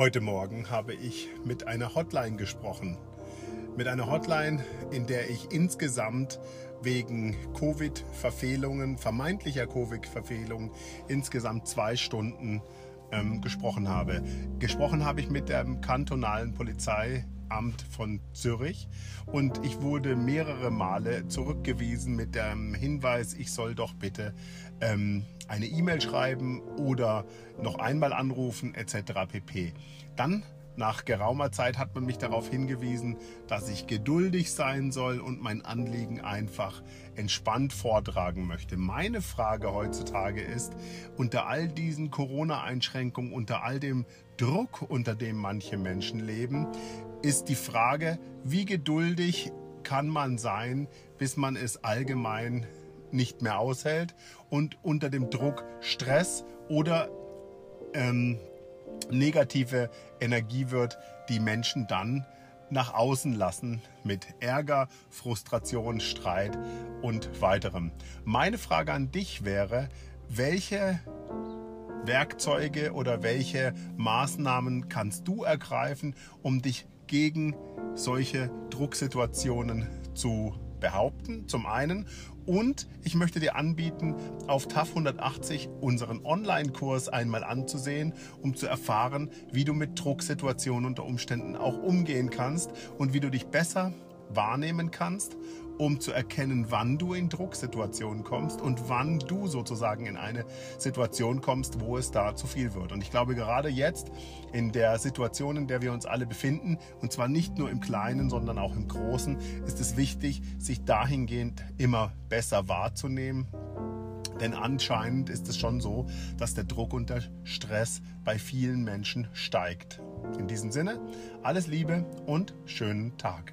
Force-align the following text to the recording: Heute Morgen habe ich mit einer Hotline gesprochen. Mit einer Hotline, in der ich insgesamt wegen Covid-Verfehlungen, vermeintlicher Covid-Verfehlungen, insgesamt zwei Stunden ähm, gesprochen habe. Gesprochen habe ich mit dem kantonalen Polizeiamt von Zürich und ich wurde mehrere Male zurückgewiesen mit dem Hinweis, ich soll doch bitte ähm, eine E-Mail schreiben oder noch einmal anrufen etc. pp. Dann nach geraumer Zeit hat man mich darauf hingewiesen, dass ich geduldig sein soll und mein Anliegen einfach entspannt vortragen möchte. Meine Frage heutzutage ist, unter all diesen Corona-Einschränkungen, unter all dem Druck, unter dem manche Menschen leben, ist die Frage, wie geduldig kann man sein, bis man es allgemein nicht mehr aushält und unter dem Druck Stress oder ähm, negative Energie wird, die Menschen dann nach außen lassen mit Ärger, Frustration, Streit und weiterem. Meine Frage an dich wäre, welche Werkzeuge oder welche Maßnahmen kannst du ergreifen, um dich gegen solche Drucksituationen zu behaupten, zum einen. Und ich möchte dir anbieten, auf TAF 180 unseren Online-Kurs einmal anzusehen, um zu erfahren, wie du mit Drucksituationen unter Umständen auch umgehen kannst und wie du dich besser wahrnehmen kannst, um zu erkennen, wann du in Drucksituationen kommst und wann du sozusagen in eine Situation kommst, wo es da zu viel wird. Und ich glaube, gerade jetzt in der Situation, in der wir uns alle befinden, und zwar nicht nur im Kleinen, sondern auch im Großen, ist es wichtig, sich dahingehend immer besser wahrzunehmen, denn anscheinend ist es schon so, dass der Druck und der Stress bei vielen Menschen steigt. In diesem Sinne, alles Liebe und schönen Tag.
Heute 0.00 0.22
Morgen 0.22 0.70
habe 0.70 0.94
ich 0.94 1.28
mit 1.44 1.66
einer 1.66 1.94
Hotline 1.94 2.38
gesprochen. 2.38 2.96
Mit 3.76 3.86
einer 3.86 4.10
Hotline, 4.10 4.64
in 4.90 5.06
der 5.06 5.28
ich 5.28 5.52
insgesamt 5.52 6.40
wegen 6.80 7.36
Covid-Verfehlungen, 7.52 8.96
vermeintlicher 8.96 9.66
Covid-Verfehlungen, 9.66 10.70
insgesamt 11.08 11.68
zwei 11.68 11.96
Stunden 11.96 12.62
ähm, 13.12 13.42
gesprochen 13.42 13.90
habe. 13.90 14.22
Gesprochen 14.58 15.04
habe 15.04 15.20
ich 15.20 15.28
mit 15.28 15.50
dem 15.50 15.82
kantonalen 15.82 16.54
Polizeiamt 17.50 17.82
von 17.90 18.20
Zürich 18.32 18.88
und 19.26 19.64
ich 19.64 19.80
wurde 19.80 20.16
mehrere 20.16 20.70
Male 20.70 21.26
zurückgewiesen 21.28 22.14
mit 22.14 22.34
dem 22.34 22.74
Hinweis, 22.74 23.34
ich 23.34 23.52
soll 23.52 23.74
doch 23.74 23.92
bitte 23.94 24.32
ähm, 24.80 25.24
eine 25.48 25.66
E-Mail 25.66 26.00
schreiben 26.00 26.60
oder 26.78 27.24
noch 27.60 27.78
einmal 27.78 28.12
anrufen 28.12 28.74
etc. 28.74 29.12
pp. 29.30 29.72
Dann 30.16 30.44
nach 30.76 31.04
geraumer 31.04 31.52
Zeit 31.52 31.76
hat 31.76 31.94
man 31.94 32.06
mich 32.06 32.16
darauf 32.16 32.48
hingewiesen, 32.48 33.16
dass 33.48 33.68
ich 33.68 33.86
geduldig 33.86 34.52
sein 34.52 34.92
soll 34.92 35.18
und 35.18 35.42
mein 35.42 35.62
Anliegen 35.64 36.20
einfach 36.20 36.82
entspannt 37.16 37.72
vortragen 37.72 38.46
möchte. 38.46 38.76
Meine 38.76 39.20
Frage 39.20 39.74
heutzutage 39.74 40.40
ist, 40.40 40.72
unter 41.16 41.48
all 41.48 41.68
diesen 41.68 42.10
Corona-Einschränkungen, 42.10 43.32
unter 43.32 43.62
all 43.64 43.80
dem 43.80 44.06
Druck, 44.38 44.82
unter 44.88 45.14
dem 45.14 45.36
manche 45.36 45.76
Menschen 45.76 46.20
leben, 46.20 46.66
ist 47.22 47.48
die 47.48 47.54
Frage, 47.54 48.18
wie 48.44 48.64
geduldig 48.64 49.52
kann 49.82 50.08
man 50.08 50.38
sein, 50.38 50.88
bis 51.18 51.36
man 51.36 51.56
es 51.56 51.84
allgemein 51.84 52.66
nicht 53.12 53.42
mehr 53.42 53.58
aushält 53.58 54.14
und 54.48 54.78
unter 54.82 55.10
dem 55.10 55.30
Druck 55.30 55.64
Stress 55.80 56.44
oder 56.68 57.10
ähm, 57.92 58.38
negative 59.10 59.90
Energie 60.20 60.70
wird, 60.70 60.98
die 61.28 61.40
Menschen 61.40 61.86
dann 61.88 62.24
nach 62.70 62.94
außen 62.94 63.34
lassen 63.34 63.82
mit 64.04 64.26
Ärger, 64.38 64.88
Frustration, 65.10 66.00
Streit 66.00 66.56
und 67.02 67.40
weiterem. 67.40 67.90
Meine 68.24 68.58
Frage 68.58 68.92
an 68.92 69.10
dich 69.10 69.44
wäre, 69.44 69.88
welche 70.28 71.00
Werkzeuge 72.04 72.92
oder 72.92 73.22
welche 73.22 73.74
Maßnahmen 73.96 74.88
kannst 74.88 75.26
du 75.26 75.42
ergreifen, 75.42 76.14
um 76.42 76.62
dich 76.62 76.86
gegen 77.10 77.56
solche 77.96 78.52
Drucksituationen 78.70 79.88
zu 80.14 80.54
behaupten, 80.78 81.48
zum 81.48 81.66
einen. 81.66 82.06
Und 82.46 82.86
ich 83.02 83.16
möchte 83.16 83.40
dir 83.40 83.56
anbieten, 83.56 84.14
auf 84.46 84.68
TAF 84.68 84.90
180 84.90 85.68
unseren 85.80 86.24
Online-Kurs 86.24 87.08
einmal 87.08 87.42
anzusehen, 87.42 88.14
um 88.40 88.54
zu 88.54 88.68
erfahren, 88.68 89.28
wie 89.52 89.64
du 89.64 89.74
mit 89.74 89.98
Drucksituationen 90.02 90.86
unter 90.86 91.04
Umständen 91.04 91.56
auch 91.56 91.82
umgehen 91.82 92.30
kannst 92.30 92.70
und 92.96 93.12
wie 93.12 93.20
du 93.20 93.28
dich 93.28 93.46
besser 93.46 93.92
wahrnehmen 94.34 94.90
kannst, 94.90 95.36
um 95.78 95.98
zu 95.98 96.12
erkennen, 96.12 96.66
wann 96.68 96.98
du 96.98 97.14
in 97.14 97.28
Drucksituationen 97.30 98.22
kommst 98.22 98.60
und 98.60 98.88
wann 98.88 99.18
du 99.18 99.46
sozusagen 99.46 100.04
in 100.04 100.16
eine 100.16 100.44
Situation 100.78 101.40
kommst, 101.40 101.80
wo 101.80 101.96
es 101.96 102.10
da 102.10 102.36
zu 102.36 102.46
viel 102.46 102.74
wird. 102.74 102.92
Und 102.92 103.02
ich 103.02 103.10
glaube, 103.10 103.34
gerade 103.34 103.70
jetzt 103.70 104.10
in 104.52 104.72
der 104.72 104.98
Situation, 104.98 105.56
in 105.56 105.66
der 105.66 105.80
wir 105.80 105.92
uns 105.92 106.04
alle 106.04 106.26
befinden, 106.26 106.78
und 107.00 107.12
zwar 107.12 107.28
nicht 107.28 107.56
nur 107.56 107.70
im 107.70 107.80
Kleinen, 107.80 108.28
sondern 108.28 108.58
auch 108.58 108.76
im 108.76 108.88
Großen, 108.88 109.38
ist 109.66 109.80
es 109.80 109.96
wichtig, 109.96 110.42
sich 110.58 110.84
dahingehend 110.84 111.64
immer 111.78 112.12
besser 112.28 112.68
wahrzunehmen, 112.68 113.46
denn 114.40 114.54
anscheinend 114.54 115.28
ist 115.28 115.48
es 115.48 115.58
schon 115.58 115.80
so, 115.80 116.06
dass 116.38 116.54
der 116.54 116.64
Druck 116.64 116.94
und 116.94 117.10
der 117.10 117.22
Stress 117.44 118.00
bei 118.24 118.38
vielen 118.38 118.84
Menschen 118.84 119.28
steigt. 119.32 120.00
In 120.38 120.46
diesem 120.46 120.72
Sinne, 120.72 121.00
alles 121.42 121.66
Liebe 121.66 122.06
und 122.26 122.54
schönen 122.64 123.16
Tag. 123.18 123.52